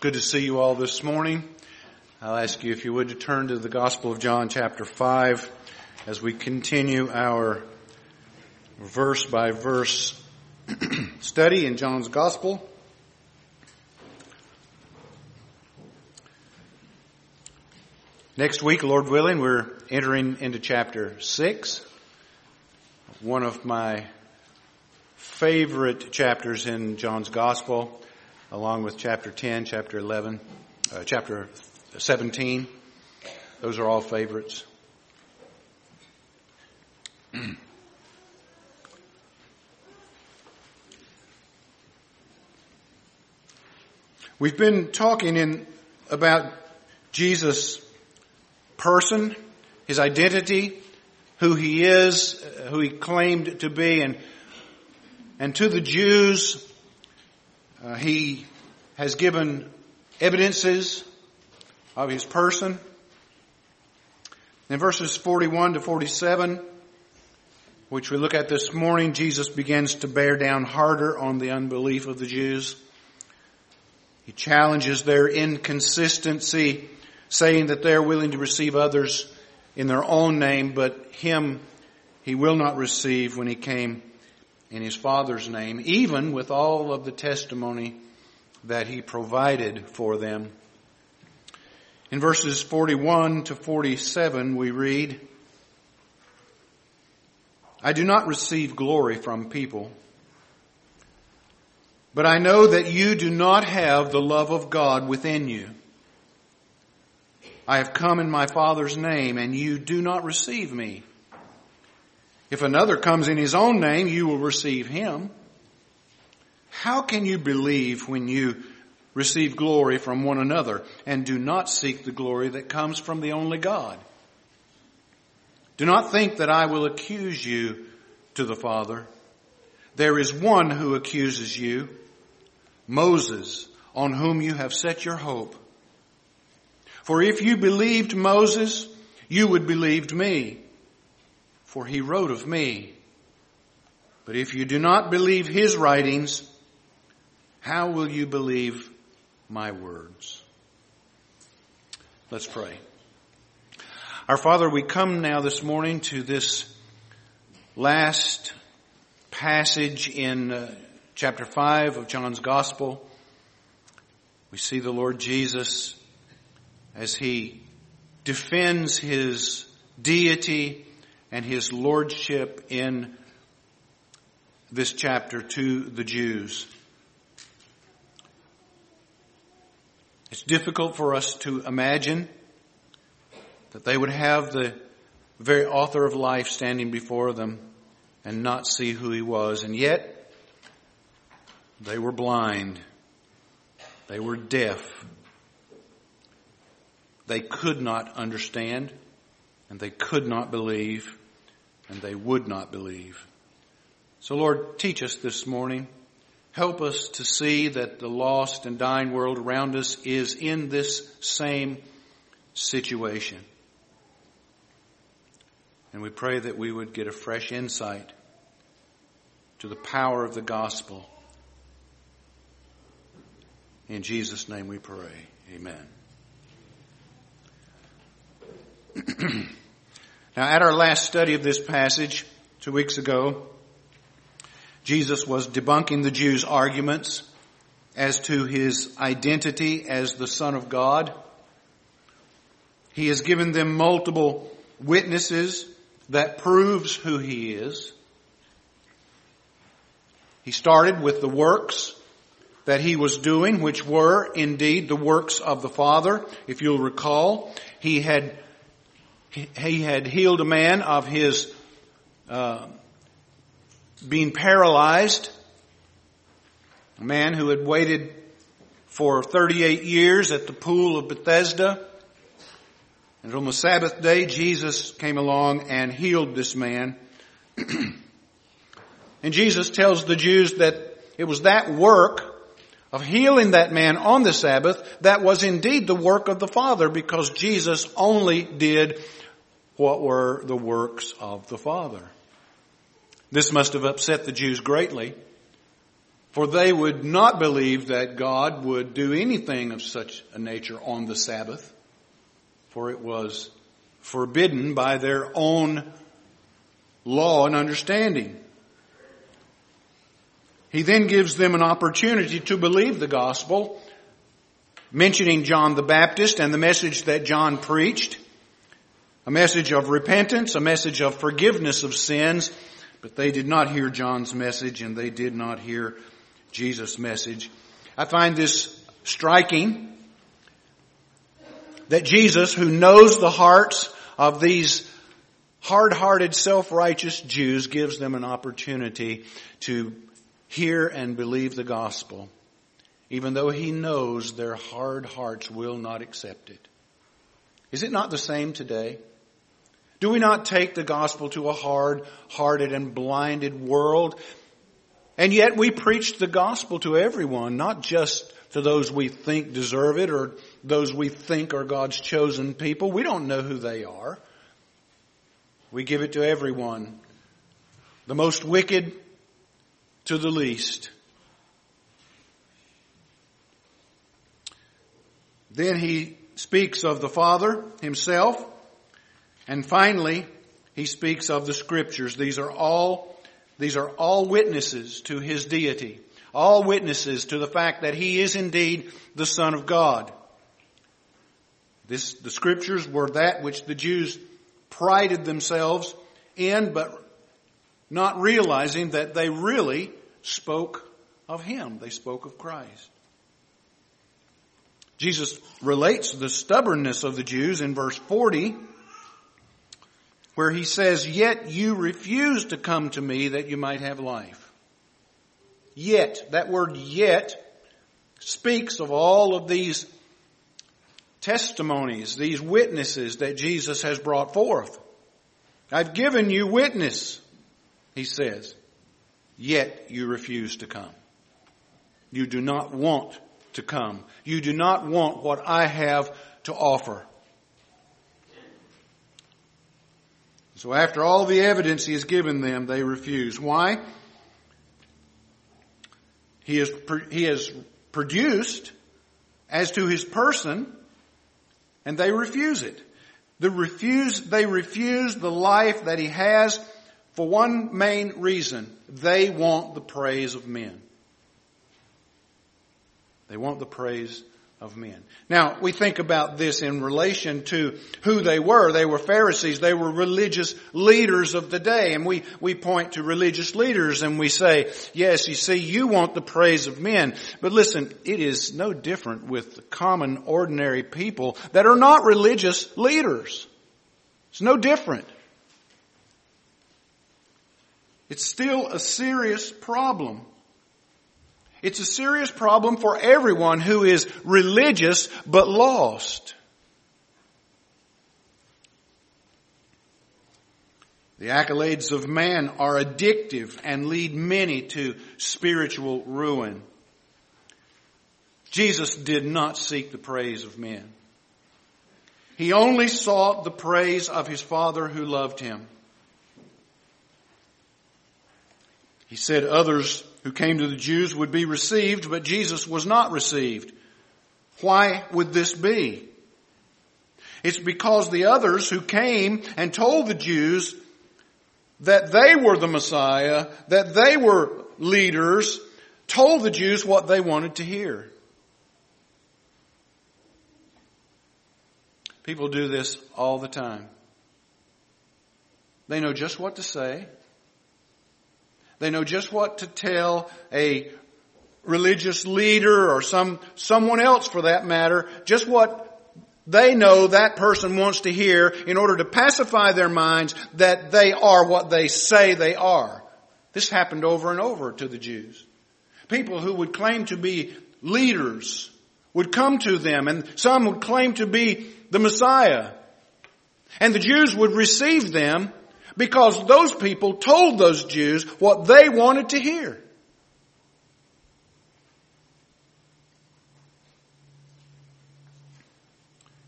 [0.00, 1.46] good to see you all this morning.
[2.22, 5.46] I'll ask you if you would to turn to the Gospel of John chapter 5
[6.06, 7.62] as we continue our
[8.78, 10.18] verse by verse
[11.20, 12.66] study in John's Gospel.
[18.38, 21.86] Next week, Lord willing, we're entering into chapter 6,
[23.20, 24.06] one of my
[25.16, 28.00] favorite chapters in John's Gospel
[28.52, 30.40] along with chapter 10, chapter 11,
[30.92, 31.48] uh, chapter
[31.96, 32.66] 17.
[33.60, 34.64] Those are all favorites.
[44.40, 45.66] We've been talking in
[46.10, 46.52] about
[47.12, 47.80] Jesus'
[48.76, 49.36] person,
[49.86, 50.78] his identity,
[51.38, 54.18] who he is, who he claimed to be, and
[55.38, 56.69] and to the Jews,
[57.82, 58.44] uh, he
[58.96, 59.70] has given
[60.20, 61.02] evidences
[61.96, 62.78] of his person.
[64.68, 66.60] In verses 41 to 47,
[67.88, 72.06] which we look at this morning, Jesus begins to bear down harder on the unbelief
[72.06, 72.76] of the Jews.
[74.26, 76.88] He challenges their inconsistency,
[77.30, 79.32] saying that they're willing to receive others
[79.74, 81.60] in their own name, but him
[82.22, 84.02] he will not receive when he came
[84.70, 87.96] in his Father's name, even with all of the testimony
[88.64, 90.50] that he provided for them.
[92.10, 95.20] In verses 41 to 47 we read,
[97.82, 99.90] I do not receive glory from people,
[102.14, 105.68] but I know that you do not have the love of God within you.
[107.66, 111.04] I have come in my Father's name and you do not receive me.
[112.50, 115.30] If another comes in his own name, you will receive him.
[116.70, 118.62] How can you believe when you
[119.14, 123.32] receive glory from one another and do not seek the glory that comes from the
[123.32, 123.98] only God?
[125.76, 127.86] Do not think that I will accuse you
[128.34, 129.06] to the Father.
[129.96, 131.88] There is one who accuses you,
[132.86, 135.54] Moses, on whom you have set your hope.
[137.02, 138.88] For if you believed Moses,
[139.28, 140.59] you would believed me
[141.70, 142.92] for he wrote of me.
[144.24, 146.42] But if you do not believe his writings,
[147.60, 148.90] how will you believe
[149.48, 150.42] my words?
[152.28, 152.76] Let's pray.
[154.28, 156.76] Our Father, we come now this morning to this
[157.76, 158.52] last
[159.30, 160.74] passage in uh,
[161.14, 163.00] chapter 5 of John's Gospel.
[164.50, 165.94] We see the Lord Jesus
[166.96, 167.62] as he
[168.24, 169.66] defends his
[170.02, 170.86] deity
[171.32, 173.16] and his lordship in
[174.72, 176.66] this chapter to the Jews.
[180.30, 182.28] It's difficult for us to imagine
[183.72, 184.74] that they would have the
[185.38, 187.58] very author of life standing before them
[188.24, 189.64] and not see who he was.
[189.64, 190.32] And yet,
[191.80, 192.78] they were blind.
[194.06, 195.04] They were deaf.
[197.26, 198.92] They could not understand
[199.68, 201.16] and they could not believe
[201.90, 203.26] and they would not believe.
[204.20, 205.88] So Lord, teach us this morning.
[206.52, 211.08] Help us to see that the lost and dying world around us is in this
[211.20, 211.78] same
[212.54, 213.38] situation.
[215.92, 218.12] And we pray that we would get a fresh insight
[219.60, 221.08] to the power of the gospel.
[223.88, 225.26] In Jesus' name we pray.
[225.54, 225.88] Amen.
[230.36, 232.24] Now, at our last study of this passage
[232.60, 233.48] two weeks ago,
[234.84, 237.24] Jesus was debunking the Jews' arguments
[237.96, 241.12] as to his identity as the Son of God.
[242.92, 245.66] He has given them multiple witnesses
[246.10, 247.92] that proves who he is.
[250.44, 251.92] He started with the works
[252.66, 256.24] that he was doing, which were indeed the works of the Father.
[256.46, 258.38] If you'll recall, he had
[259.30, 261.52] he had healed a man of his
[262.28, 262.66] uh,
[264.08, 265.30] being paralyzed,
[266.98, 268.12] a man who had waited
[268.86, 271.86] for 38 years at the pool of Bethesda.
[273.22, 276.96] And on the Sabbath day, Jesus came along and healed this man.
[277.56, 282.26] and Jesus tells the Jews that it was that work
[282.92, 286.88] of healing that man on the Sabbath that was indeed the work of the Father
[286.88, 289.00] because Jesus only did
[289.80, 292.06] what were the works of the Father.
[293.32, 295.14] This must have upset the Jews greatly
[296.32, 301.06] For they would not believe that God would do anything of such a nature on
[301.06, 301.72] the Sabbath,
[302.70, 303.50] for it was
[304.00, 305.92] forbidden by their own
[307.04, 308.38] law and understanding.
[310.70, 313.82] He then gives them an opportunity to believe the gospel,
[314.92, 318.18] mentioning John the Baptist and the message that John preached,
[319.26, 322.50] a message of repentance, a message of forgiveness of sins,
[323.00, 325.96] but they did not hear John's message and they did not hear
[326.52, 327.50] Jesus' message.
[327.96, 329.96] I find this striking
[331.88, 334.90] that Jesus, who knows the hearts of these
[335.60, 339.24] hard-hearted, self-righteous Jews, gives them an opportunity
[339.60, 339.94] to
[340.48, 342.28] hear and believe the gospel,
[343.10, 346.68] even though he knows their hard hearts will not accept it.
[347.72, 348.98] Is it not the same today?
[350.00, 354.18] Do we not take the gospel to a hard-hearted and blinded world
[355.20, 359.98] and yet we preach the gospel to everyone, not just to those we think deserve
[359.98, 360.32] it or
[360.64, 362.90] those we think are God's chosen people.
[362.90, 364.18] We don't know who they are.
[365.70, 367.00] We give it to everyone.
[368.06, 368.94] The most wicked
[370.06, 370.88] to the least.
[375.50, 378.42] Then he speaks of the Father himself.
[379.50, 380.26] And finally,
[380.76, 382.14] he speaks of the scriptures.
[382.14, 383.16] These are all
[383.58, 386.00] these are all witnesses to his deity.
[386.32, 390.12] All witnesses to the fact that he is indeed the Son of God.
[391.88, 394.16] This, the scriptures were that which the Jews
[394.70, 395.96] prided themselves
[396.36, 397.04] in, but
[397.90, 399.90] not realizing that they really
[400.22, 400.88] spoke
[401.28, 401.80] of him.
[401.80, 402.88] They spoke of Christ.
[404.96, 408.54] Jesus relates the stubbornness of the Jews in verse 40
[410.34, 414.52] where he says, Yet you refuse to come to me that you might have life.
[415.74, 417.34] Yet, that word yet
[418.20, 419.86] speaks of all of these
[421.20, 424.78] testimonies, these witnesses that Jesus has brought forth.
[425.72, 427.20] I've given you witness,
[427.94, 428.54] he says,
[429.36, 430.90] yet you refuse to come.
[432.10, 433.18] You do not want
[433.54, 434.04] to come.
[434.24, 437.06] You do not want what I have to offer.
[440.60, 443.40] So after all the evidence he has given them, they refuse.
[443.40, 443.78] Why?
[446.44, 446.70] He has,
[447.10, 447.50] he has
[447.92, 448.70] produced
[449.48, 450.70] as to his person,
[451.86, 452.78] and they refuse it.
[453.38, 456.60] The refuse, they refuse the life that he has
[457.14, 458.70] for one main reason.
[458.86, 460.78] They want the praise of men.
[463.28, 464.22] They want the praise
[464.60, 465.02] of men.
[465.30, 468.72] Now, we think about this in relation to who they were.
[468.72, 469.58] They were Pharisees.
[469.58, 471.94] They were religious leaders of the day.
[471.94, 476.14] And we, we point to religious leaders and we say, yes, you see, you want
[476.14, 477.14] the praise of men.
[477.40, 483.46] But listen, it is no different with common, ordinary people that are not religious leaders.
[484.30, 485.06] It's no different.
[488.10, 490.26] It's still a serious problem.
[491.62, 496.34] It's a serious problem for everyone who is religious but lost.
[501.18, 506.62] The accolades of man are addictive and lead many to spiritual ruin.
[508.50, 510.90] Jesus did not seek the praise of men.
[512.38, 515.66] He only sought the praise of his Father who loved him.
[519.08, 523.12] He said others who came to the Jews would be received, but Jesus was not
[523.12, 523.72] received.
[524.60, 526.08] Why would this be?
[527.42, 530.74] It's because the others who came and told the Jews
[531.80, 535.58] that they were the Messiah, that they were leaders,
[536.06, 538.10] told the Jews what they wanted to hear.
[542.22, 543.88] People do this all the time.
[545.88, 547.06] They know just what to say.
[548.80, 550.90] They know just what to tell a
[551.62, 555.86] religious leader or some, someone else for that matter, just what
[556.46, 561.12] they know that person wants to hear in order to pacify their minds that they
[561.12, 563.04] are what they say they are.
[563.52, 565.44] This happened over and over to the Jews.
[566.08, 568.70] People who would claim to be leaders
[569.12, 572.70] would come to them and some would claim to be the Messiah.
[573.78, 575.52] And the Jews would receive them
[575.96, 579.82] because those people told those Jews what they wanted to hear.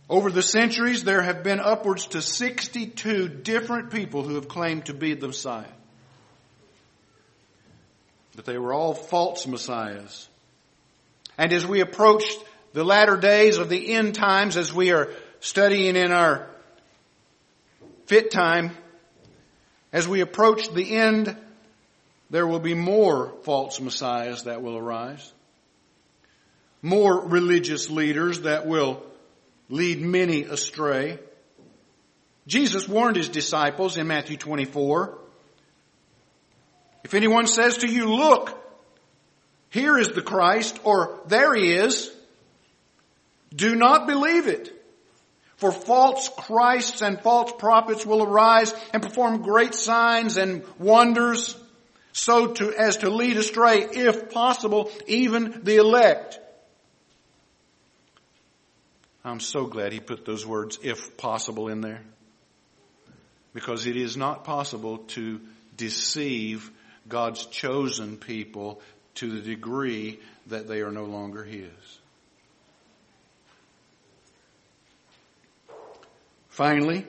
[0.08, 4.94] Over the centuries, there have been upwards to 62 different people who have claimed to
[4.94, 5.64] be the Messiah.
[8.37, 10.28] But they were all false messiahs.
[11.38, 12.25] And as we approach
[12.72, 16.49] the latter days of the end times, as we are studying in our
[18.06, 18.76] fit time,
[19.92, 21.37] as we approach the end,
[22.30, 25.32] there will be more false messiahs that will arise.
[26.80, 29.02] More religious leaders that will
[29.68, 31.18] lead many astray.
[32.46, 35.18] Jesus warned his disciples in Matthew 24,
[37.04, 38.58] if anyone says to you, look,
[39.70, 42.11] here is the Christ, or there he is,
[43.54, 44.81] do not believe it.
[45.62, 51.57] For false Christs and false prophets will arise and perform great signs and wonders,
[52.12, 56.40] so to, as to lead astray, if possible, even the elect.
[59.25, 62.02] I'm so glad he put those words, if possible, in there.
[63.54, 65.40] Because it is not possible to
[65.76, 66.73] deceive
[67.09, 68.83] God's chosen people
[69.14, 71.71] to the degree that they are no longer his.
[76.52, 77.06] Finally,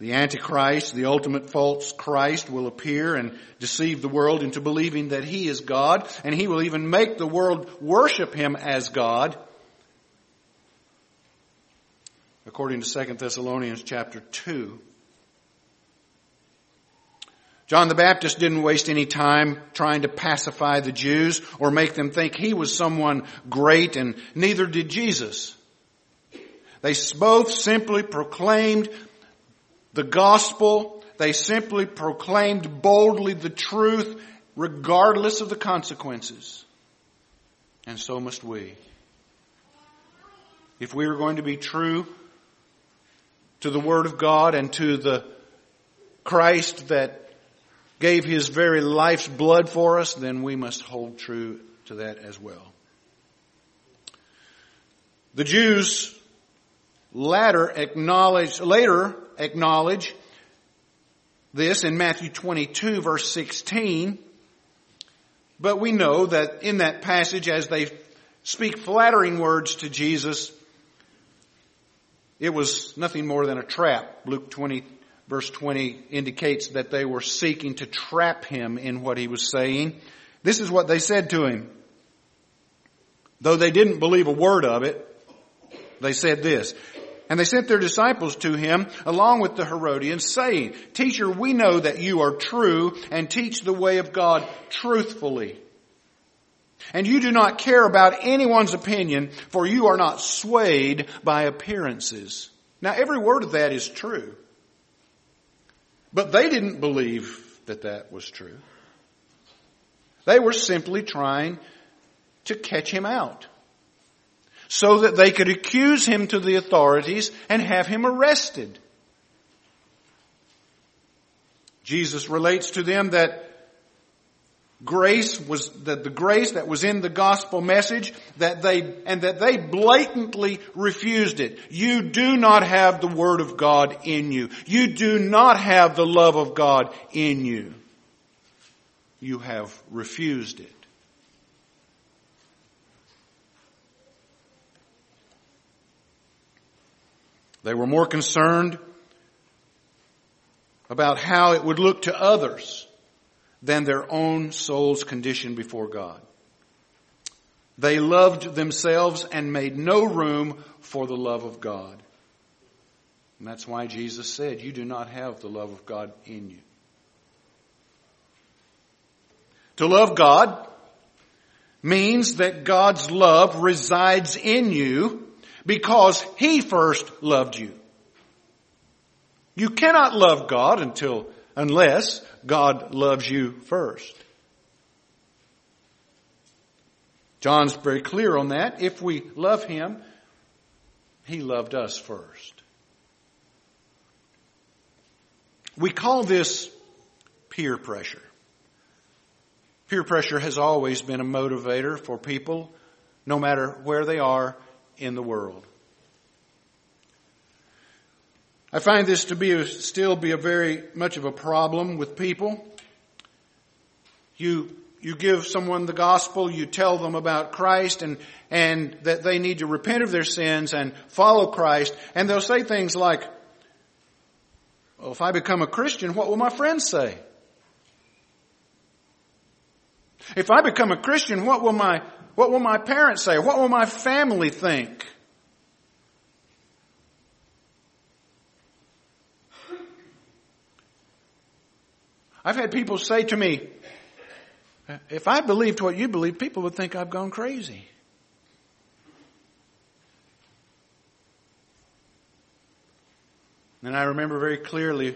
[0.00, 5.24] the Antichrist, the ultimate false Christ, will appear and deceive the world into believing that
[5.24, 9.38] he is God, and he will even make the world worship him as God.
[12.46, 14.78] According to 2 Thessalonians chapter 2.
[17.66, 22.10] John the Baptist didn't waste any time trying to pacify the Jews or make them
[22.10, 25.56] think he was someone great, and neither did Jesus.
[26.82, 28.90] They both simply proclaimed
[29.94, 31.02] the gospel.
[31.16, 34.20] They simply proclaimed boldly the truth
[34.56, 36.64] regardless of the consequences.
[37.86, 38.74] And so must we.
[40.80, 42.06] If we are going to be true
[43.60, 45.24] to the Word of God and to the
[46.24, 47.30] Christ that
[48.00, 52.40] gave His very life's blood for us, then we must hold true to that as
[52.40, 52.72] well.
[55.34, 56.18] The Jews
[57.12, 60.14] latter acknowledge, later acknowledge
[61.54, 64.18] this in Matthew 22 verse 16.
[65.60, 67.88] But we know that in that passage as they
[68.42, 70.50] speak flattering words to Jesus,
[72.40, 74.22] it was nothing more than a trap.
[74.26, 74.84] Luke 20
[75.28, 80.00] verse 20 indicates that they were seeking to trap him in what he was saying.
[80.42, 81.70] This is what they said to him.
[83.40, 85.08] Though they didn't believe a word of it,
[86.00, 86.74] they said this,
[87.32, 91.80] and they sent their disciples to him along with the Herodians saying, Teacher, we know
[91.80, 95.58] that you are true and teach the way of God truthfully.
[96.92, 102.50] And you do not care about anyone's opinion for you are not swayed by appearances.
[102.82, 104.36] Now every word of that is true.
[106.12, 108.58] But they didn't believe that that was true.
[110.26, 111.58] They were simply trying
[112.44, 113.46] to catch him out
[114.72, 118.78] so that they could accuse him to the authorities and have him arrested.
[121.84, 123.50] Jesus relates to them that
[124.82, 129.38] grace was that the grace that was in the gospel message that they and that
[129.38, 131.58] they blatantly refused it.
[131.68, 134.48] You do not have the word of God in you.
[134.64, 137.74] You do not have the love of God in you.
[139.20, 140.81] You have refused it.
[147.62, 148.78] They were more concerned
[150.90, 152.86] about how it would look to others
[153.62, 156.20] than their own soul's condition before God.
[157.78, 162.02] They loved themselves and made no room for the love of God.
[163.38, 166.58] And that's why Jesus said, You do not have the love of God in you.
[169.76, 170.68] To love God
[171.82, 175.31] means that God's love resides in you
[175.64, 177.72] because He first loved you.
[179.54, 181.26] You cannot love God until,
[181.56, 184.14] unless God loves you first.
[187.40, 188.80] John's very clear on that.
[188.80, 190.02] If we love Him,
[191.24, 192.54] He loved us first.
[195.76, 196.70] We call this
[197.50, 198.22] peer pressure.
[199.88, 202.72] Peer pressure has always been a motivator for people,
[203.26, 204.56] no matter where they are
[204.98, 205.66] in the world.
[208.72, 212.16] I find this to be a, still be a very much of a problem with
[212.16, 212.64] people.
[214.36, 218.18] You you give someone the gospel, you tell them about Christ and,
[218.52, 222.62] and that they need to repent of their sins and follow Christ, and they'll say
[222.62, 223.24] things like,
[225.00, 227.18] well, if I become a Christian, what will my friends say?
[230.36, 232.02] If I become a Christian, what will my,
[232.34, 233.38] what will my parents say?
[233.38, 235.06] What will my family think?
[242.44, 243.68] I've had people say to me,
[245.08, 247.86] if I believed what you believe, people would think I've gone crazy.
[253.84, 255.10] And I remember very clearly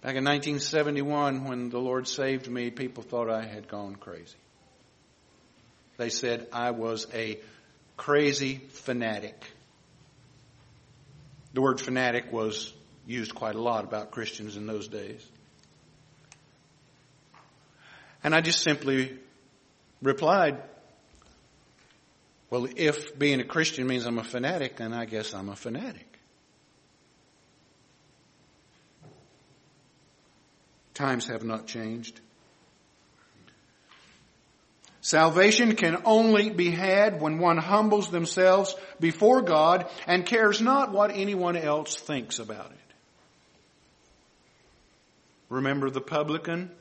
[0.00, 4.36] back in 1971 when the Lord saved me, people thought I had gone crazy.
[5.96, 7.38] They said I was a
[7.96, 9.44] crazy fanatic.
[11.54, 12.72] The word fanatic was
[13.06, 15.26] used quite a lot about Christians in those days.
[18.22, 19.16] And I just simply
[20.02, 20.60] replied,
[22.50, 26.06] well, if being a Christian means I'm a fanatic, then I guess I'm a fanatic.
[30.94, 32.20] Times have not changed.
[35.06, 41.12] Salvation can only be had when one humbles themselves before God and cares not what
[41.12, 42.94] anyone else thinks about it.
[45.48, 46.72] Remember the publican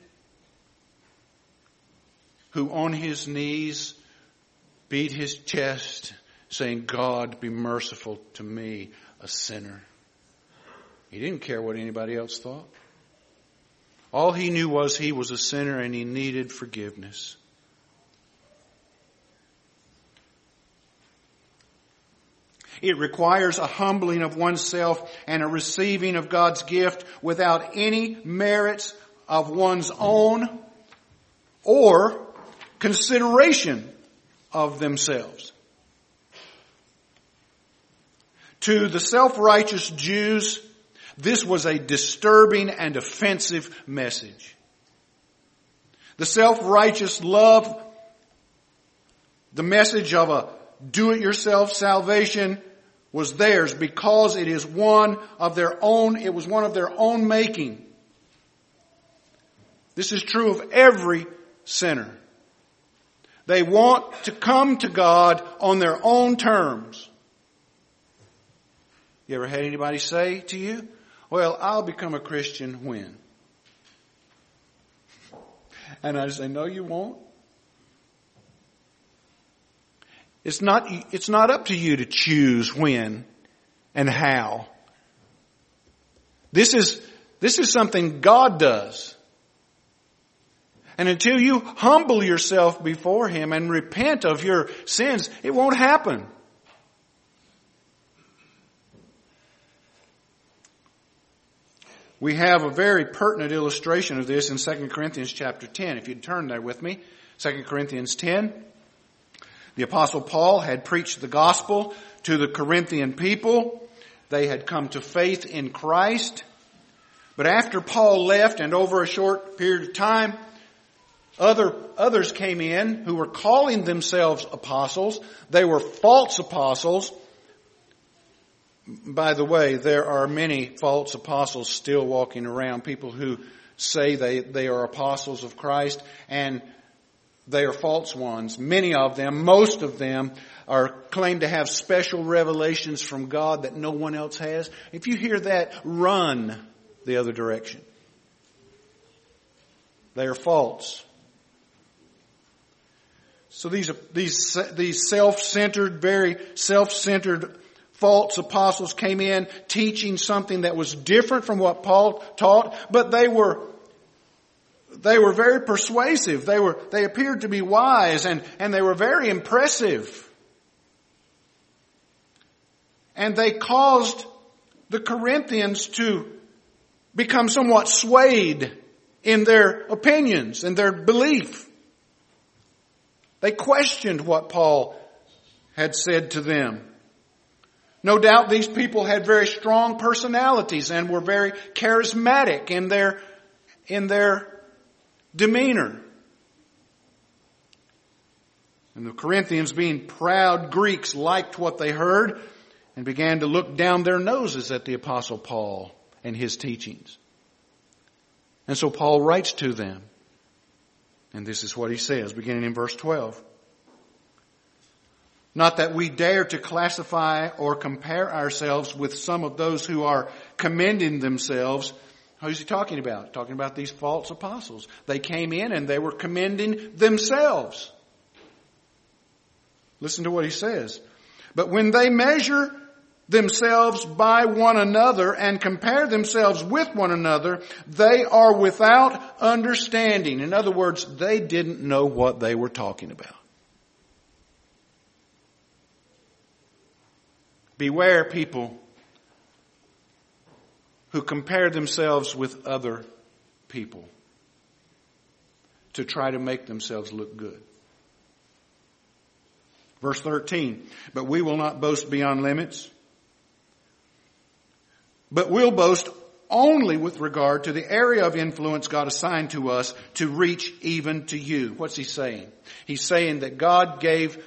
[2.53, 3.93] who on his knees
[4.89, 6.11] beat his chest
[6.49, 8.89] saying, God be merciful to me,
[9.21, 9.83] a sinner.
[11.11, 12.67] He didn't care what anybody else thought.
[14.11, 17.37] All he knew was he was a sinner and he needed forgiveness.
[22.81, 28.93] It requires a humbling of oneself and a receiving of God's gift without any merits
[29.27, 30.59] of one's own
[31.63, 32.21] or
[32.79, 33.89] consideration
[34.51, 35.51] of themselves.
[38.61, 40.59] To the self-righteous Jews,
[41.17, 44.55] this was a disturbing and offensive message.
[46.17, 47.83] The self-righteous love
[49.55, 50.49] the message of a
[50.91, 52.61] do-it-yourself salvation
[53.11, 57.27] was theirs because it is one of their own, it was one of their own
[57.27, 57.85] making.
[59.95, 61.25] This is true of every
[61.63, 62.11] sinner.
[63.45, 67.09] They want to come to God on their own terms.
[69.27, 70.87] You ever had anybody say to you,
[71.29, 73.17] well, I'll become a Christian when?
[76.03, 77.17] And I say, no, you won't.
[80.45, 83.25] It's not, it's not up to you to choose when
[83.95, 84.67] and how.
[86.51, 87.01] This is,
[87.39, 89.15] this is something God does.
[90.99, 96.27] And until you humble yourself before Him and repent of your sins, it won't happen.
[102.19, 105.97] We have a very pertinent illustration of this in 2 Corinthians chapter 10.
[105.97, 106.99] If you'd turn there with me,
[107.39, 108.53] 2 Corinthians 10.
[109.75, 113.87] The apostle Paul had preached the gospel to the Corinthian people.
[114.29, 116.43] They had come to faith in Christ.
[117.35, 120.33] But after Paul left and over a short period of time,
[121.37, 125.19] other, others came in who were calling themselves apostles.
[125.49, 127.11] They were false apostles.
[128.87, 133.39] By the way, there are many false apostles still walking around, people who
[133.75, 136.61] say they, they are apostles of Christ and
[137.47, 138.57] they are false ones.
[138.57, 140.33] Many of them, most of them,
[140.67, 144.69] are claim to have special revelations from God that no one else has.
[144.91, 146.57] If you hear that, run
[147.05, 147.81] the other direction.
[150.15, 151.03] They are false.
[153.49, 157.57] So these, these, these self-centered, very self-centered
[157.93, 163.27] false apostles came in teaching something that was different from what Paul taught, but they
[163.27, 163.61] were
[165.01, 166.45] they were very persuasive.
[166.45, 170.21] They were they appeared to be wise and, and they were very impressive.
[173.15, 174.25] And they caused
[174.89, 176.31] the Corinthians to
[177.15, 178.71] become somewhat swayed
[179.23, 181.67] in their opinions and their belief.
[183.39, 184.99] They questioned what Paul
[185.75, 186.81] had said to them.
[188.03, 193.19] No doubt these people had very strong personalities and were very charismatic in their,
[193.87, 194.54] in their
[195.35, 196.01] demeanor.
[198.95, 202.39] And the Corinthians, being proud Greeks, liked what they heard
[202.95, 205.91] and began to look down their noses at the apostle Paul
[206.23, 207.17] and his teachings.
[208.67, 210.01] And so Paul writes to them
[211.35, 213.41] and this is what he says, beginning in verse 12.
[215.53, 220.29] Not that we dare to classify or compare ourselves with some of those who are
[220.55, 221.91] commending themselves,
[222.45, 223.33] Who's he talking about?
[223.33, 224.87] Talking about these false apostles.
[225.05, 227.91] They came in and they were commending themselves.
[229.99, 230.99] Listen to what he says.
[231.55, 232.71] But when they measure
[233.27, 240.41] themselves by one another and compare themselves with one another, they are without understanding.
[240.41, 243.35] In other words, they didn't know what they were talking about.
[247.77, 248.79] Beware people
[251.15, 253.05] who compare themselves with other
[253.69, 254.03] people
[255.93, 257.61] to try to make themselves look good.
[260.01, 262.89] Verse 13, but we will not boast beyond limits
[265.31, 266.07] but we'll boast
[266.49, 271.25] only with regard to the area of influence God assigned to us to reach even
[271.27, 271.73] to you.
[271.75, 272.51] What's he saying?
[272.85, 274.43] He's saying that God gave,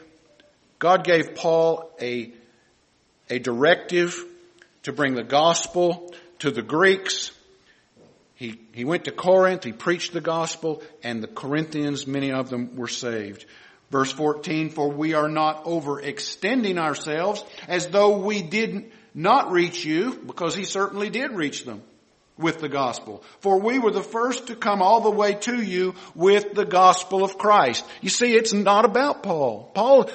[0.79, 2.33] God gave Paul a,
[3.29, 4.25] a directive
[4.85, 7.33] to bring the gospel to the Greeks.
[8.35, 12.77] He, he went to Corinth, he preached the gospel, and the Corinthians, many of them
[12.77, 13.47] were saved.
[13.91, 20.15] Verse 14, for we are not overextending ourselves as though we didn't not reach you,
[20.15, 21.83] because he certainly did reach them
[22.37, 23.25] with the gospel.
[23.41, 27.25] For we were the first to come all the way to you with the gospel
[27.25, 27.85] of Christ.
[28.01, 29.71] You see, it's not about Paul.
[29.75, 30.11] Paul,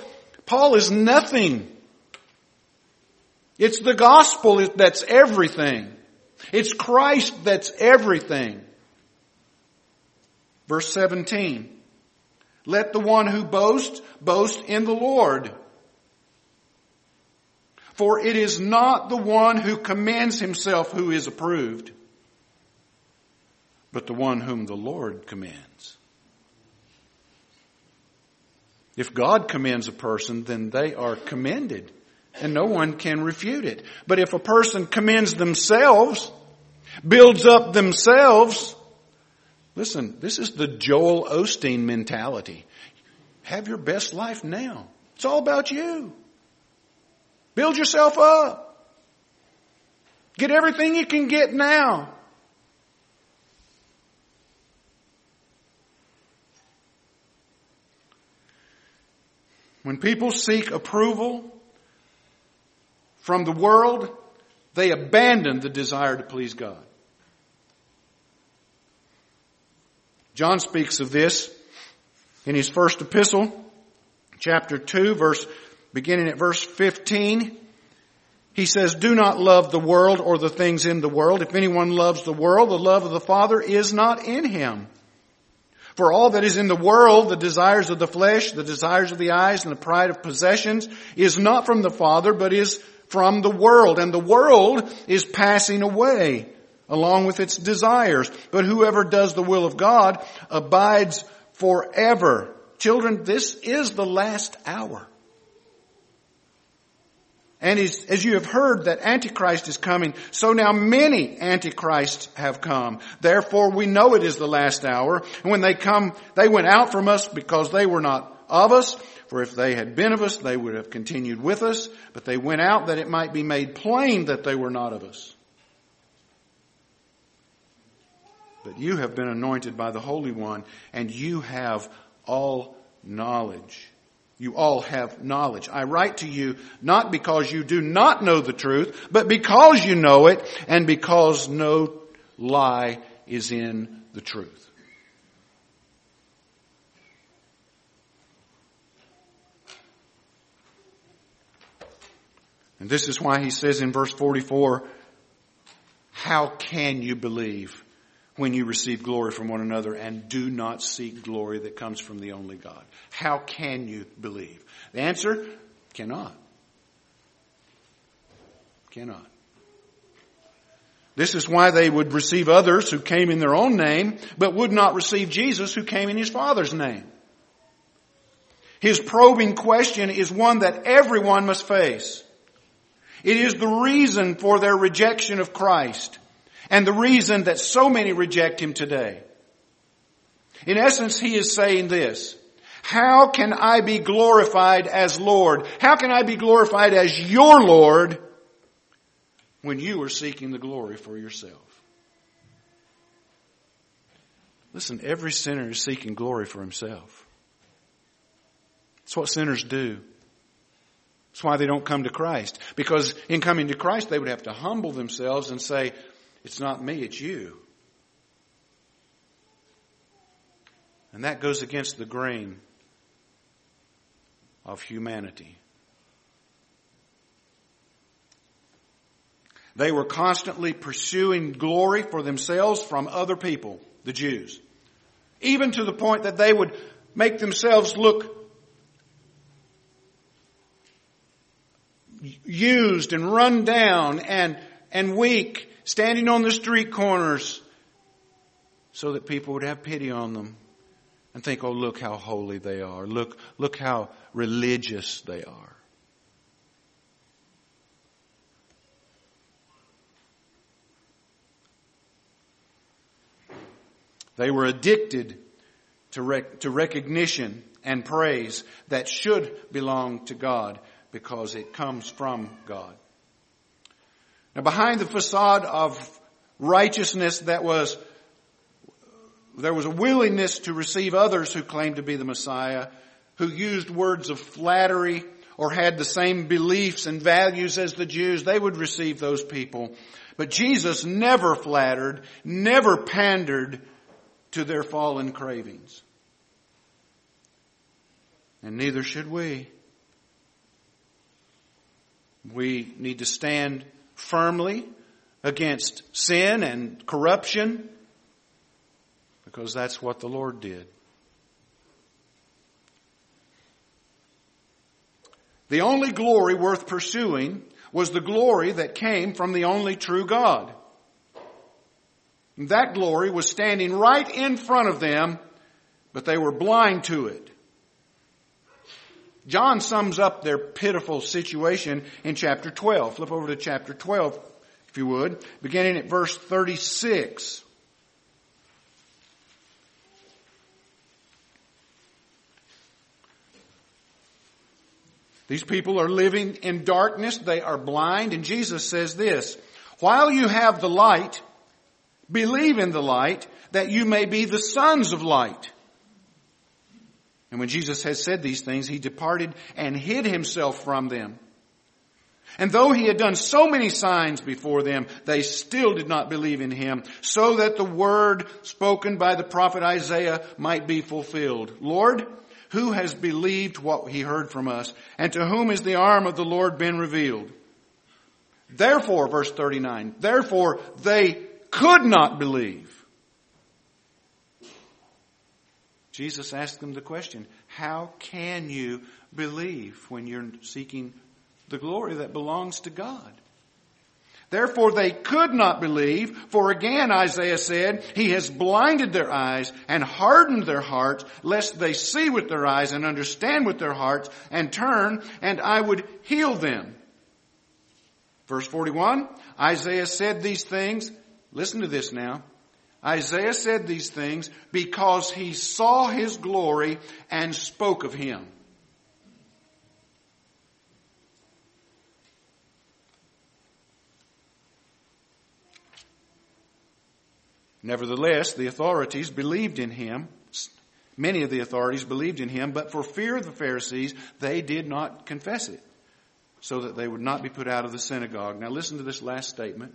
[0.45, 1.69] Paul is nothing.
[3.57, 5.92] It's the gospel that's everything.
[6.53, 8.61] It's Christ that's everything.
[10.67, 11.67] Verse 17.
[12.67, 15.51] Let the one who boasts boast in the Lord.
[17.95, 21.91] For it is not the one who commends himself who is approved,
[23.91, 25.97] but the one whom the Lord commends.
[28.95, 31.91] If God commends a person, then they are commended,
[32.39, 33.83] and no one can refute it.
[34.05, 36.31] But if a person commends themselves,
[37.07, 38.75] builds up themselves,
[39.75, 42.65] listen, this is the Joel Osteen mentality.
[43.43, 44.87] Have your best life now.
[45.15, 46.13] It's all about you.
[47.55, 48.87] Build yourself up.
[50.37, 52.13] Get everything you can get now.
[59.83, 61.43] When people seek approval
[63.17, 64.09] from the world,
[64.73, 66.83] they abandoned the desire to please God.
[70.35, 71.53] John speaks of this
[72.45, 73.53] in his first epistle,
[74.39, 75.45] chapter 2, verse
[75.93, 77.55] beginning at verse 15,
[78.53, 81.41] he says, do not love the world or the things in the world.
[81.41, 84.87] If anyone loves the world, the love of the Father is not in him.
[85.95, 89.19] For all that is in the world, the desires of the flesh, the desires of
[89.19, 93.43] the eyes, and the pride of possessions, is not from the Father, but is from
[93.43, 93.99] the world.
[93.99, 96.49] And the world is passing away
[96.89, 98.31] along with its desires.
[98.49, 101.23] But whoever does the will of God abides
[101.53, 102.55] forever.
[102.79, 105.07] Children, this is the last hour.
[107.61, 112.61] And as, as you have heard that Antichrist is coming, so now many Antichrists have
[112.61, 112.99] come.
[113.21, 115.23] Therefore we know it is the last hour.
[115.43, 118.95] And when they come, they went out from us because they were not of us.
[119.27, 121.89] For if they had been of us, they would have continued with us.
[122.13, 125.03] But they went out that it might be made plain that they were not of
[125.03, 125.35] us.
[128.63, 130.63] But you have been anointed by the Holy One,
[130.93, 131.89] and you have
[132.25, 133.89] all knowledge.
[134.37, 135.67] You all have knowledge.
[135.71, 139.95] I write to you not because you do not know the truth, but because you
[139.95, 142.01] know it and because no
[142.37, 144.69] lie is in the truth.
[152.83, 154.83] And this is why he says in verse 44,
[156.11, 157.81] how can you believe
[158.35, 162.19] when you receive glory from one another and do not seek glory that comes from
[162.19, 162.83] the only God?
[163.09, 164.61] How can you believe?
[164.91, 165.45] The answer,
[165.93, 166.35] cannot.
[168.91, 169.27] Cannot.
[171.15, 174.73] This is why they would receive others who came in their own name, but would
[174.73, 177.05] not receive Jesus who came in his Father's name.
[178.81, 182.21] His probing question is one that everyone must face.
[183.23, 186.19] It is the reason for their rejection of Christ
[186.69, 189.23] and the reason that so many reject him today.
[190.65, 192.35] In essence, he is saying this.
[192.81, 195.65] How can I be glorified as Lord?
[195.79, 198.21] How can I be glorified as your Lord
[199.61, 201.61] when you are seeking the glory for yourself?
[204.73, 207.25] Listen, every sinner is seeking glory for himself.
[209.03, 210.01] It's what sinners do.
[211.33, 212.59] That's why they don't come to Christ.
[212.75, 215.91] Because in coming to Christ, they would have to humble themselves and say,
[216.43, 217.57] It's not me, it's you.
[221.11, 222.59] And that goes against the grain
[224.63, 225.57] of humanity.
[229.75, 234.61] They were constantly pursuing glory for themselves from other people, the Jews,
[235.41, 236.77] even to the point that they would
[237.15, 238.32] make themselves look
[242.45, 244.57] used and run down and,
[244.91, 247.61] and weak, standing on the street corners
[248.93, 250.55] so that people would have pity on them
[251.33, 253.05] and think, oh, look how holy they are.
[253.05, 255.75] Look, look how religious they are.
[264.35, 265.37] They were addicted
[266.11, 270.79] to, rec- to recognition and praise that should belong to God
[271.13, 272.93] because it comes from God.
[274.55, 276.19] Now behind the facade of
[276.59, 277.95] righteousness that was,
[279.57, 282.87] there was a willingness to receive others who claimed to be the Messiah,
[283.37, 285.23] who used words of flattery
[285.55, 289.93] or had the same beliefs and values as the Jews, they would receive those people.
[290.35, 293.81] But Jesus never flattered, never pandered
[294.51, 296.01] to their fallen cravings.
[298.63, 299.69] And neither should we.
[302.51, 304.85] We need to stand firmly
[305.43, 307.89] against sin and corruption
[309.45, 310.87] because that's what the Lord did.
[315.69, 320.73] The only glory worth pursuing was the glory that came from the only true God.
[322.57, 325.39] That glory was standing right in front of them,
[326.11, 327.49] but they were blind to it.
[329.45, 333.15] John sums up their pitiful situation in chapter 12.
[333.15, 334.39] Flip over to chapter 12,
[334.89, 337.61] if you would, beginning at verse 36.
[345.49, 347.37] These people are living in darkness.
[347.37, 348.33] They are blind.
[348.33, 349.57] And Jesus says this,
[349.99, 351.41] while you have the light,
[352.31, 355.71] believe in the light that you may be the sons of light.
[357.53, 361.37] And when Jesus had said these things, he departed and hid himself from them.
[362.57, 366.61] And though he had done so many signs before them, they still did not believe
[366.61, 371.77] in him, so that the word spoken by the prophet Isaiah might be fulfilled.
[371.79, 372.25] Lord,
[372.71, 374.91] who has believed what he heard from us?
[375.19, 377.51] And to whom is the arm of the Lord been revealed?
[378.67, 381.33] Therefore, verse 39, therefore they
[381.69, 383.02] could not believe
[386.13, 389.01] Jesus asked them the question, how can you
[389.35, 391.11] believe when you're seeking
[391.69, 393.33] the glory that belongs to God?
[394.51, 400.03] Therefore they could not believe, for again Isaiah said, He has blinded their eyes and
[400.03, 404.71] hardened their hearts, lest they see with their eyes and understand with their hearts and
[404.71, 406.95] turn, and I would heal them.
[408.45, 409.27] Verse 41,
[409.59, 411.11] Isaiah said these things,
[411.51, 412.43] listen to this now,
[413.05, 418.47] Isaiah said these things because he saw his glory and spoke of him.
[427.85, 430.29] Nevertheless, the authorities believed in him.
[431.17, 434.87] Many of the authorities believed in him, but for fear of the Pharisees, they did
[434.87, 435.83] not confess it,
[436.61, 438.59] so that they would not be put out of the synagogue.
[438.59, 439.93] Now listen to this last statement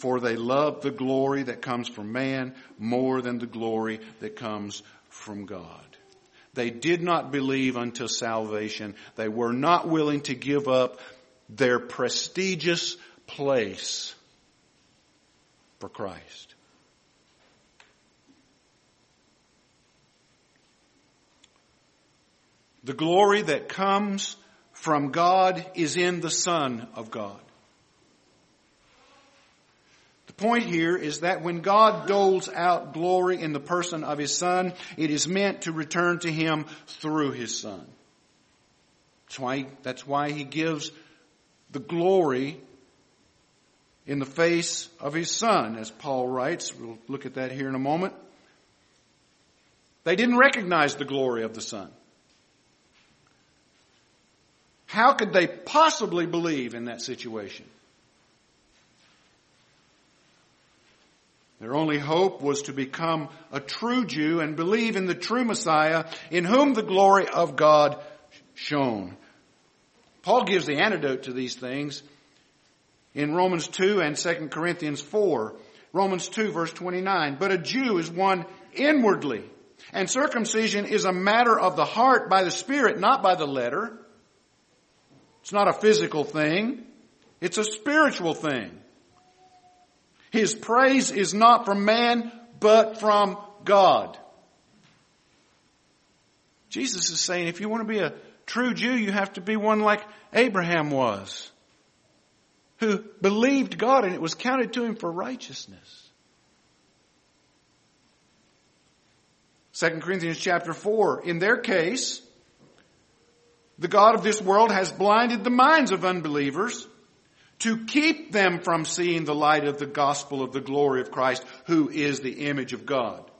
[0.00, 4.82] for they love the glory that comes from man more than the glory that comes
[5.10, 5.84] from God.
[6.54, 8.94] They did not believe until salvation.
[9.16, 10.98] They were not willing to give up
[11.50, 14.14] their prestigious place
[15.80, 16.54] for Christ.
[22.84, 24.36] The glory that comes
[24.72, 27.38] from God is in the Son of God
[30.40, 34.72] point here is that when God doles out glory in the person of His Son,
[34.96, 37.86] it is meant to return to Him through His Son.
[39.26, 40.90] That's why, that's why He gives
[41.70, 42.58] the glory
[44.06, 46.74] in the face of His Son, as Paul writes.
[46.74, 48.14] We'll look at that here in a moment.
[50.04, 51.90] They didn't recognize the glory of the Son.
[54.86, 57.66] How could they possibly believe in that situation?
[61.60, 66.06] Their only hope was to become a true Jew and believe in the true Messiah
[66.30, 68.02] in whom the glory of God
[68.54, 69.16] shone.
[70.22, 72.02] Paul gives the antidote to these things
[73.14, 75.54] in Romans 2 and 2 Corinthians 4.
[75.92, 77.36] Romans 2 verse 29.
[77.38, 79.44] But a Jew is one inwardly,
[79.92, 83.98] And circumcision is a matter of the heart by the Spirit, not by the letter.
[85.42, 86.86] It's not a physical thing.
[87.40, 88.78] It's a spiritual thing.
[90.30, 94.16] His praise is not from man, but from God.
[96.68, 98.14] Jesus is saying if you want to be a
[98.46, 101.50] true Jew, you have to be one like Abraham was,
[102.78, 106.08] who believed God and it was counted to him for righteousness.
[109.74, 112.20] 2 Corinthians chapter 4, in their case,
[113.78, 116.86] the God of this world has blinded the minds of unbelievers
[117.60, 121.44] to keep them from seeing the light of the gospel of the glory of Christ,
[121.66, 123.30] who is the image of God.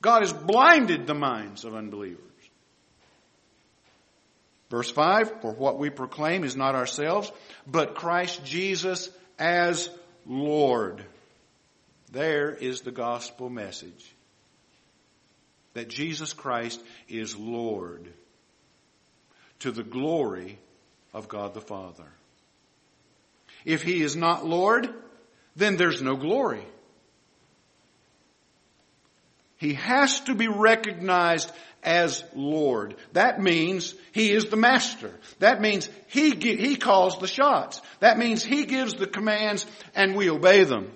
[0.00, 2.18] God has blinded the minds of unbelievers.
[4.70, 7.30] Verse 5, for what we proclaim is not ourselves,
[7.66, 9.90] but Christ Jesus as
[10.26, 11.04] Lord.
[12.10, 14.14] There is the gospel message.
[15.74, 18.06] That Jesus Christ is Lord
[19.60, 20.58] to the glory
[21.12, 22.08] of God the Father.
[23.64, 24.88] If He is not Lord,
[25.56, 26.64] then there's no glory.
[29.58, 32.96] He has to be recognized as Lord.
[33.12, 35.12] That means He is the master.
[35.38, 37.80] That means He, He calls the shots.
[38.00, 40.90] That means He gives the commands and we obey them.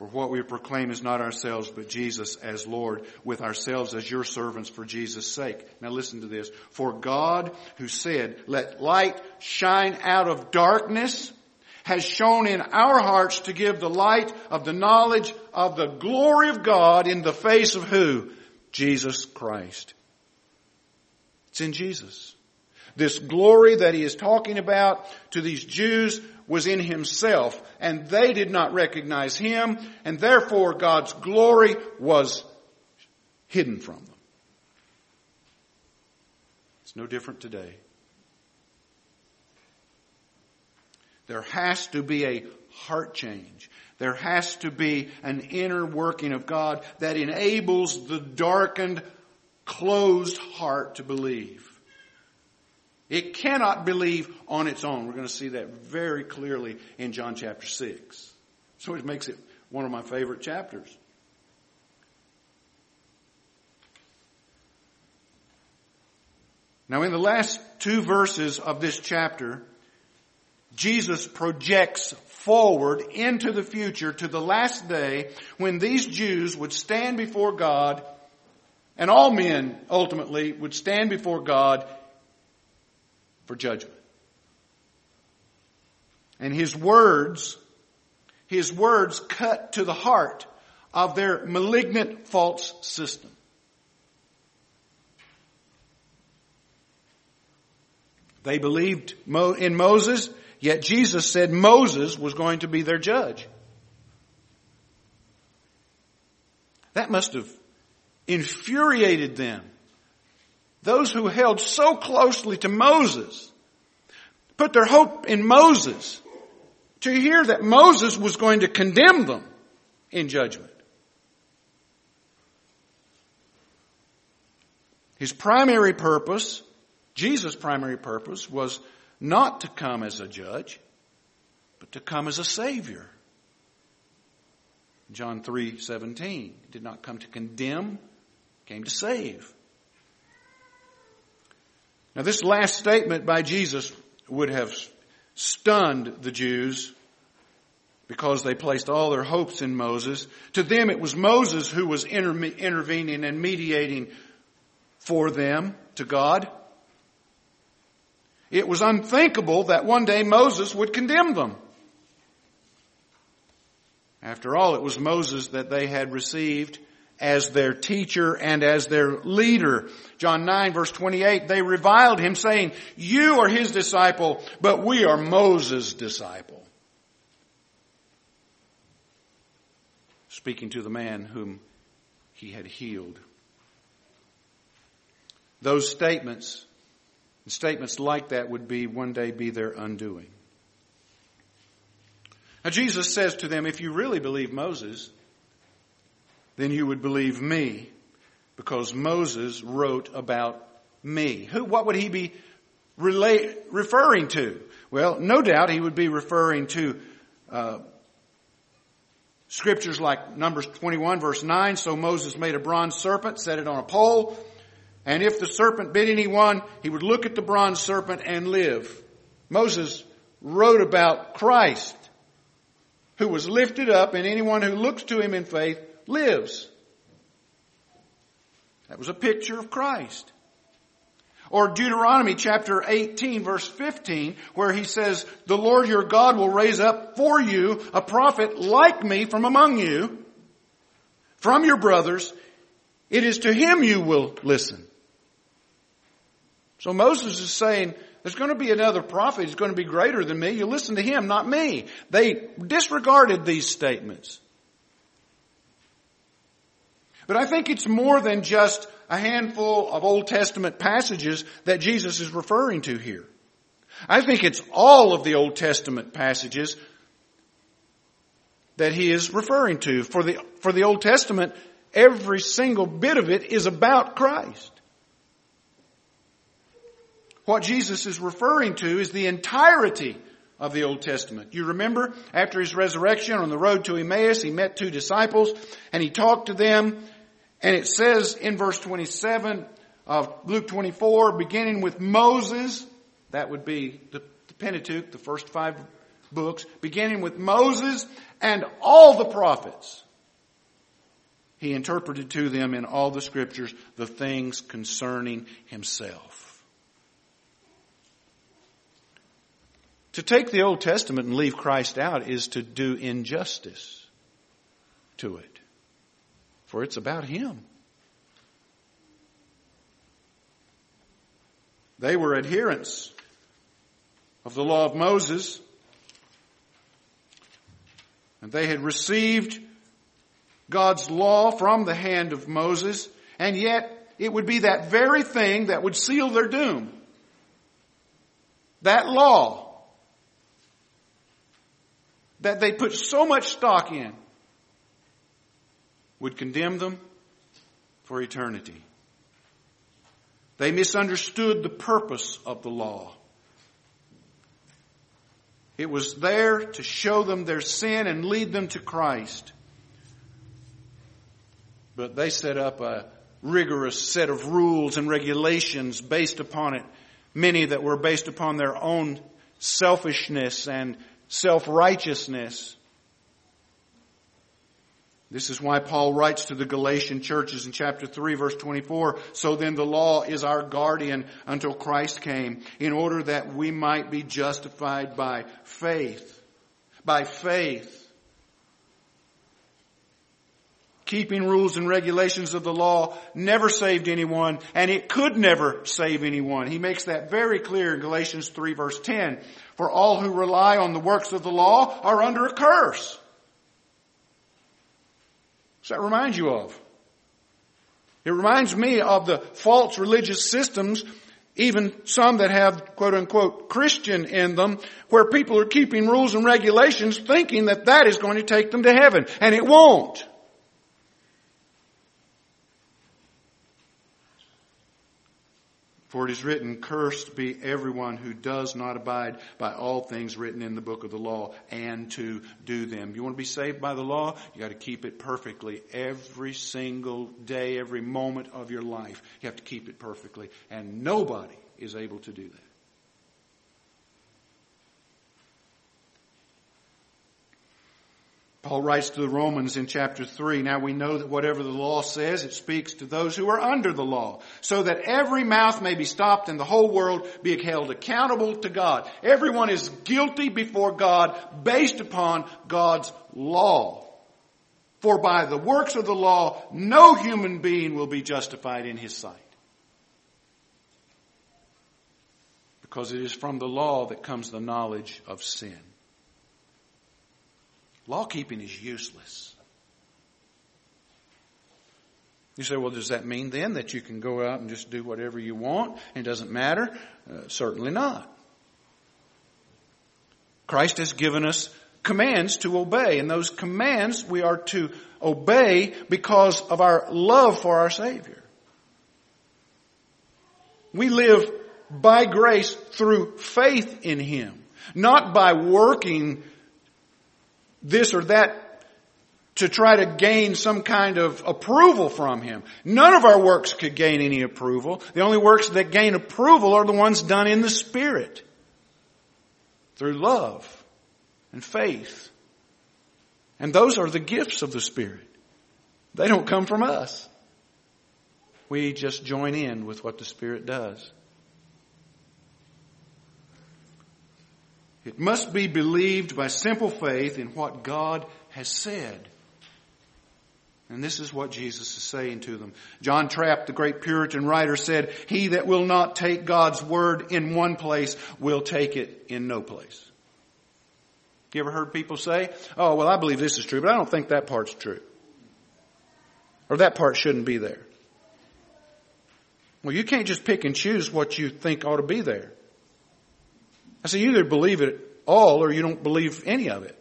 [0.00, 4.24] For what we proclaim is not ourselves, but Jesus as Lord, with ourselves as your
[4.24, 5.62] servants for Jesus' sake.
[5.82, 6.50] Now listen to this.
[6.70, 11.34] For God, who said, let light shine out of darkness,
[11.84, 16.48] has shown in our hearts to give the light of the knowledge of the glory
[16.48, 18.30] of God in the face of who?
[18.72, 19.92] Jesus Christ.
[21.50, 22.34] It's in Jesus.
[23.00, 28.34] This glory that he is talking about to these Jews was in himself and they
[28.34, 32.44] did not recognize him and therefore God's glory was
[33.48, 34.14] hidden from them.
[36.82, 37.74] It's no different today.
[41.26, 43.70] There has to be a heart change.
[43.96, 49.02] There has to be an inner working of God that enables the darkened,
[49.64, 51.66] closed heart to believe.
[53.10, 55.06] It cannot believe on its own.
[55.06, 58.32] We're going to see that very clearly in John chapter 6.
[58.78, 59.36] So it makes it
[59.68, 60.88] one of my favorite chapters.
[66.88, 69.62] Now in the last two verses of this chapter,
[70.76, 77.16] Jesus projects forward into the future to the last day when these Jews would stand
[77.16, 78.04] before God
[78.96, 81.86] and all men ultimately would stand before God
[83.50, 83.98] for judgment.
[86.38, 87.56] And his words,
[88.46, 90.46] his words cut to the heart
[90.94, 93.28] of their malignant false system.
[98.44, 103.48] They believed in Moses Yet Jesus said Moses was going to be their judge.
[106.92, 107.48] That must have
[108.26, 109.69] infuriated them.
[110.82, 113.50] Those who held so closely to Moses
[114.56, 116.20] put their hope in Moses
[117.00, 119.44] to hear that Moses was going to condemn them
[120.10, 120.70] in judgment.
[125.18, 126.62] His primary purpose,
[127.14, 128.80] Jesus' primary purpose was
[129.20, 130.80] not to come as a judge,
[131.78, 133.06] but to come as a savior.
[135.12, 137.98] John 3:17 did not come to condemn,
[138.64, 139.52] came to save.
[142.14, 143.92] Now this last statement by Jesus
[144.28, 144.72] would have
[145.34, 146.92] stunned the Jews
[148.08, 150.26] because they placed all their hopes in Moses.
[150.54, 154.08] To them it was Moses who was intervening and mediating
[154.98, 156.48] for them to God.
[158.50, 161.54] It was unthinkable that one day Moses would condemn them.
[164.22, 166.78] After all, it was Moses that they had received
[167.20, 169.88] as their teacher and as their leader.
[170.18, 175.16] John 9 verse 28, they reviled him saying, you are his disciple, but we are
[175.16, 176.64] Moses' disciple.
[180.28, 181.60] Speaking to the man whom
[182.32, 183.18] he had healed.
[185.60, 186.64] Those statements
[187.46, 190.28] statements like that would be one day be their undoing.
[192.64, 195.10] Now Jesus says to them, if you really believe Moses,
[196.60, 197.88] then you would believe me
[198.56, 200.68] because Moses wrote about
[201.02, 201.44] me.
[201.44, 202.34] Who, what would he be
[202.98, 204.60] relate, referring to?
[204.90, 207.00] Well, no doubt he would be referring to
[207.50, 207.78] uh,
[209.48, 213.78] Scriptures like Numbers 21 verse 9, so Moses made a bronze serpent, set it on
[213.78, 214.36] a pole,
[215.06, 219.02] and if the serpent bit anyone, he would look at the bronze serpent and live.
[219.48, 220.04] Moses
[220.42, 221.96] wrote about Christ,
[223.16, 225.80] who was lifted up, and anyone who looks to him in faith
[226.10, 226.68] lives.
[228.88, 230.32] That was a picture of Christ.
[231.48, 236.78] Or Deuteronomy chapter 18 verse 15 where he says, the Lord your God will raise
[236.78, 240.24] up for you a prophet like me from among you,
[241.38, 242.32] from your brothers.
[243.10, 244.84] It is to him you will listen.
[246.78, 250.24] So Moses is saying, there's going to be another prophet who's going to be greater
[250.24, 250.50] than me.
[250.50, 251.86] You listen to him, not me.
[252.10, 254.40] They disregarded these statements.
[257.30, 262.18] But I think it's more than just a handful of Old Testament passages that Jesus
[262.18, 263.24] is referring to here.
[264.08, 266.74] I think it's all of the Old Testament passages
[268.78, 270.02] that he is referring to.
[270.02, 271.54] For the, for the Old Testament,
[271.94, 274.72] every single bit of it is about Christ.
[277.44, 280.16] What Jesus is referring to is the entirety
[280.58, 281.54] of the Old Testament.
[281.54, 285.52] You remember after his resurrection on the road to Emmaus, he met two disciples
[285.92, 287.04] and he talked to them
[287.62, 289.66] and it says in verse 27
[290.06, 292.86] of Luke 24, beginning with Moses,
[293.30, 295.76] that would be the, the Pentateuch, the first five
[296.32, 298.06] books, beginning with Moses
[298.40, 300.02] and all the prophets.
[301.58, 306.46] He interpreted to them in all the scriptures the things concerning himself.
[310.14, 314.04] To take the Old Testament and leave Christ out is to do injustice
[315.18, 315.49] to it
[316.70, 317.58] for it's about Him.
[321.98, 323.12] They were adherents
[324.44, 325.60] of the law of Moses,
[328.40, 329.60] and they had received
[330.70, 333.08] God's law from the hand of Moses,
[333.40, 336.92] and yet it would be that very thing that would seal their doom.
[338.82, 339.74] That law
[342.42, 344.12] that they put so much stock in
[346.20, 347.00] would condemn them
[348.04, 348.80] for eternity.
[350.58, 353.14] They misunderstood the purpose of the law.
[355.78, 359.52] It was there to show them their sin and lead them to Christ.
[361.96, 363.06] But they set up a
[363.40, 366.84] rigorous set of rules and regulations based upon it,
[367.32, 369.18] many that were based upon their own
[369.58, 370.98] selfishness and
[371.28, 372.76] self-righteousness.
[375.30, 379.54] This is why Paul writes to the Galatian churches in chapter 3 verse 24, so
[379.54, 384.24] then the law is our guardian until Christ came, in order that we might be
[384.24, 386.42] justified by faith.
[387.04, 387.96] By faith.
[391.04, 396.24] Keeping rules and regulations of the law never saved anyone, and it could never save
[396.24, 396.66] anyone.
[396.66, 399.40] He makes that very clear in Galatians 3 verse 10.
[399.76, 403.19] For all who rely on the works of the law are under a curse.
[405.88, 406.78] That remind you of?
[408.24, 411.04] It reminds me of the false religious systems,
[411.56, 414.78] even some that have quote unquote Christian in them,
[415.08, 418.82] where people are keeping rules and regulations thinking that that is going to take them
[418.84, 419.26] to heaven.
[419.40, 420.24] And it won't.
[426.10, 430.60] For it is written, cursed be everyone who does not abide by all things written
[430.60, 433.14] in the book of the law and to do them.
[433.14, 434.36] You want to be saved by the law?
[434.52, 439.22] You got to keep it perfectly every single day, every moment of your life.
[439.40, 440.50] You have to keep it perfectly.
[440.68, 442.69] And nobody is able to do that.
[448.62, 452.02] Paul writes to the Romans in chapter 3, now we know that whatever the law
[452.02, 455.94] says, it speaks to those who are under the law, so that every mouth may
[455.94, 459.10] be stopped and the whole world be held accountable to God.
[459.22, 464.06] Everyone is guilty before God based upon God's law.
[465.00, 469.16] For by the works of the law, no human being will be justified in his
[469.16, 469.36] sight.
[472.82, 475.78] Because it is from the law that comes the knowledge of sin.
[478.10, 479.54] Law keeping is useless.
[482.56, 485.04] You say, well, does that mean then that you can go out and just do
[485.04, 486.90] whatever you want and it doesn't matter?
[487.32, 488.28] Uh, certainly not.
[490.66, 494.90] Christ has given us commands to obey, and those commands we are to
[495.22, 498.42] obey because of our love for our Savior.
[500.92, 501.48] We live
[501.90, 504.64] by grace through faith in Him,
[504.96, 506.42] not by working
[507.82, 508.70] this or that
[509.56, 512.62] to try to gain some kind of approval from Him.
[512.84, 515.02] None of our works could gain any approval.
[515.14, 518.42] The only works that gain approval are the ones done in the Spirit.
[519.96, 520.84] Through love
[521.52, 522.30] and faith.
[523.58, 525.26] And those are the gifts of the Spirit.
[526.14, 527.28] They don't come from us.
[528.68, 531.12] We just join in with what the Spirit does.
[535.04, 539.28] It must be believed by simple faith in what God has said.
[540.90, 542.72] And this is what Jesus is saying to them.
[543.00, 547.54] John Trapp, the great Puritan writer, said, He that will not take God's word in
[547.54, 550.04] one place will take it in no place.
[551.54, 554.10] You ever heard people say, Oh, well, I believe this is true, but I don't
[554.10, 555.00] think that part's true.
[556.68, 557.80] Or that part shouldn't be there.
[559.82, 562.52] Well, you can't just pick and choose what you think ought to be there.
[564.04, 566.96] I say you either believe it all or you don't believe any of it.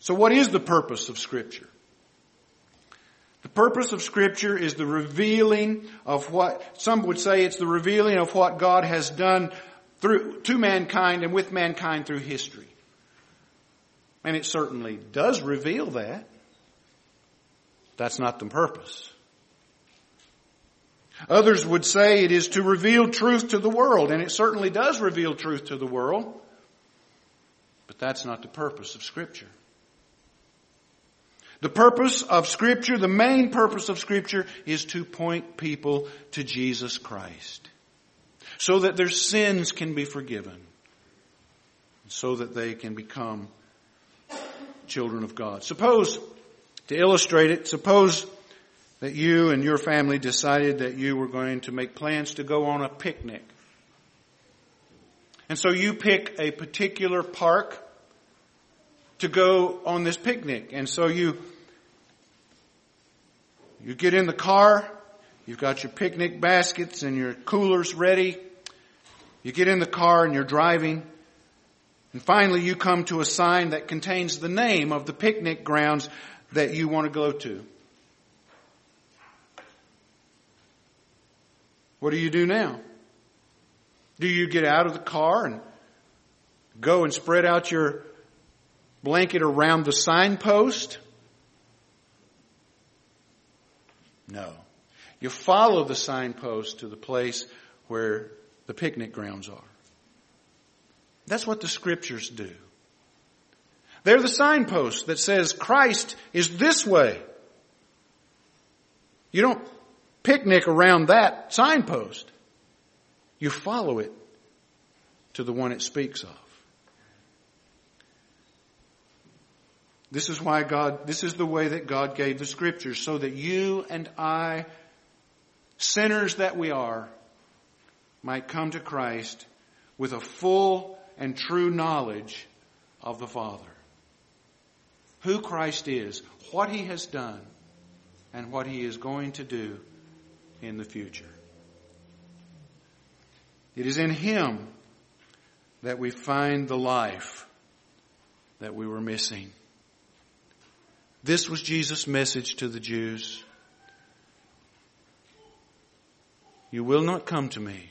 [0.00, 1.68] So what is the purpose of Scripture?
[3.42, 8.18] The purpose of Scripture is the revealing of what, some would say it's the revealing
[8.18, 9.50] of what God has done
[10.00, 12.68] through, to mankind and with mankind through history.
[14.24, 16.26] And it certainly does reveal that.
[17.96, 19.10] That's not the purpose.
[21.28, 25.00] Others would say it is to reveal truth to the world, and it certainly does
[25.00, 26.40] reveal truth to the world.
[27.86, 29.46] But that's not the purpose of Scripture.
[31.60, 36.98] The purpose of Scripture, the main purpose of Scripture, is to point people to Jesus
[36.98, 37.68] Christ.
[38.58, 40.60] So that their sins can be forgiven.
[42.08, 43.48] So that they can become
[44.86, 45.64] children of God.
[45.64, 46.18] Suppose,
[46.88, 48.26] to illustrate it, suppose
[49.04, 52.64] that you and your family decided that you were going to make plans to go
[52.64, 53.42] on a picnic.
[55.46, 57.86] And so you pick a particular park
[59.18, 60.70] to go on this picnic.
[60.72, 61.36] And so you
[63.84, 64.90] you get in the car,
[65.44, 68.38] you've got your picnic baskets and your coolers ready.
[69.42, 71.02] You get in the car and you're driving.
[72.14, 76.08] And finally you come to a sign that contains the name of the picnic grounds
[76.52, 77.66] that you want to go to.
[82.04, 82.80] What do you do now?
[84.20, 85.62] Do you get out of the car and
[86.78, 88.04] go and spread out your
[89.02, 90.98] blanket around the signpost?
[94.28, 94.52] No.
[95.18, 97.46] You follow the signpost to the place
[97.88, 98.32] where
[98.66, 99.70] the picnic grounds are.
[101.26, 102.50] That's what the scriptures do.
[104.02, 107.22] They're the signpost that says Christ is this way.
[109.32, 109.66] You don't
[110.24, 112.28] picnic around that signpost.
[113.38, 114.10] You follow it
[115.34, 116.36] to the one it speaks of.
[120.10, 123.34] This is why God, this is the way that God gave the scriptures so that
[123.34, 124.66] you and I,
[125.76, 127.08] sinners that we are,
[128.22, 129.44] might come to Christ
[129.98, 132.46] with a full and true knowledge
[133.02, 133.64] of the Father.
[135.22, 136.22] Who Christ is,
[136.52, 137.40] what He has done,
[138.32, 139.80] and what He is going to do
[140.66, 141.28] in the future.
[143.76, 144.68] It is in Him
[145.82, 147.46] that we find the life
[148.60, 149.50] that we were missing.
[151.22, 153.42] This was Jesus' message to the Jews.
[156.70, 157.90] You will not come to me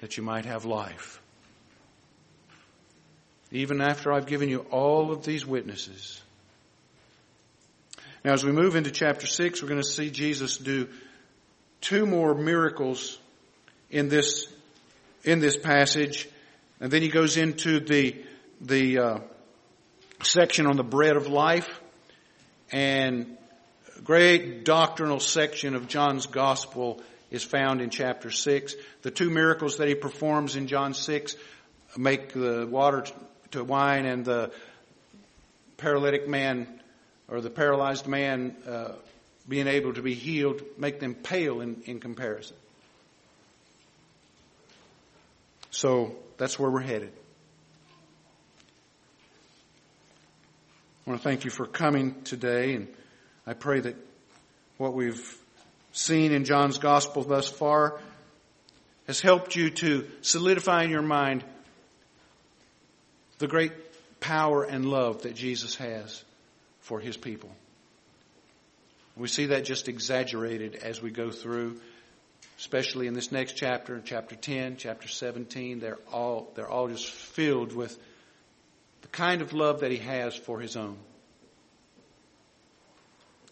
[0.00, 1.20] that you might have life.
[3.50, 6.20] Even after I've given you all of these witnesses.
[8.24, 10.88] Now, as we move into chapter 6, we're going to see Jesus do
[11.82, 13.18] two more miracles
[13.90, 14.46] in this,
[15.24, 16.28] in this passage.
[16.80, 18.24] And then he goes into the,
[18.62, 19.18] the uh,
[20.22, 21.68] section on the bread of life
[22.70, 23.36] and
[24.02, 28.74] great doctrinal section of John's gospel is found in chapter 6.
[29.02, 31.36] The two miracles that he performs in John 6
[31.96, 33.04] make the water
[33.50, 34.50] to wine and the
[35.76, 36.80] paralytic man
[37.28, 38.92] or the paralyzed man uh,
[39.48, 42.56] being able to be healed make them pale in, in comparison.
[45.70, 47.12] So that's where we're headed.
[51.06, 52.88] I want to thank you for coming today, and
[53.46, 53.96] I pray that
[54.78, 55.36] what we've
[55.92, 58.00] seen in John's Gospel thus far
[59.06, 61.42] has helped you to solidify in your mind
[63.38, 63.72] the great
[64.20, 66.22] power and love that Jesus has
[66.80, 67.50] for his people.
[69.16, 71.80] We see that just exaggerated as we go through,
[72.58, 75.80] especially in this next chapter, chapter 10, chapter 17.
[75.80, 77.98] They're all, they're all just filled with
[79.02, 80.96] the kind of love that he has for his own.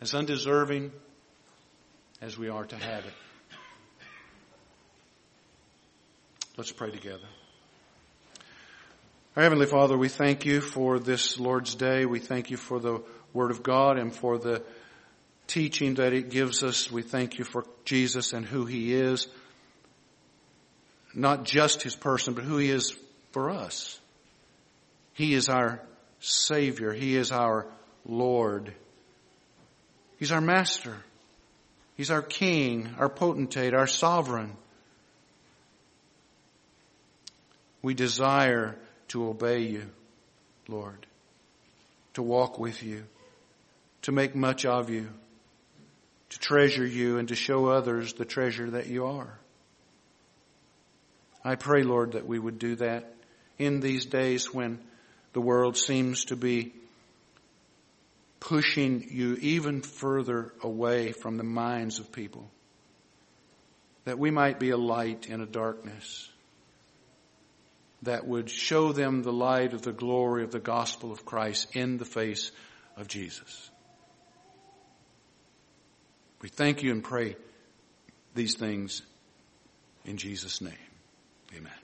[0.00, 0.92] As undeserving
[2.22, 3.12] as we are to have it.
[6.56, 7.26] Let's pray together.
[9.36, 12.04] Our Heavenly Father, we thank you for this Lord's Day.
[12.04, 13.02] We thank you for the
[13.32, 14.62] Word of God and for the
[15.50, 16.90] teaching that it gives us.
[16.90, 19.26] We thank you for Jesus and who He is.
[21.12, 22.96] Not just His person, but who He is
[23.32, 23.98] for us.
[25.12, 25.82] He is our
[26.20, 26.92] Savior.
[26.92, 27.66] He is our
[28.06, 28.72] Lord.
[30.18, 30.96] He's our Master.
[31.96, 34.56] He's our King, our potentate, our sovereign.
[37.82, 38.78] We desire
[39.08, 39.90] to obey you,
[40.68, 41.06] Lord,
[42.14, 43.04] to walk with you,
[44.02, 45.08] to make much of you,
[46.30, 49.38] to treasure you, and to show others the treasure that you are.
[51.44, 53.14] I pray, Lord, that we would do that
[53.58, 54.78] in these days when
[55.32, 56.72] the world seems to be
[58.40, 62.50] pushing you even further away from the minds of people.
[64.04, 66.28] That we might be a light in a darkness
[68.02, 71.98] that would show them the light of the glory of the gospel of Christ in
[71.98, 72.50] the face
[72.96, 73.69] of Jesus.
[76.42, 77.36] We thank you and pray
[78.34, 79.02] these things
[80.04, 80.72] in Jesus' name.
[81.56, 81.79] Amen.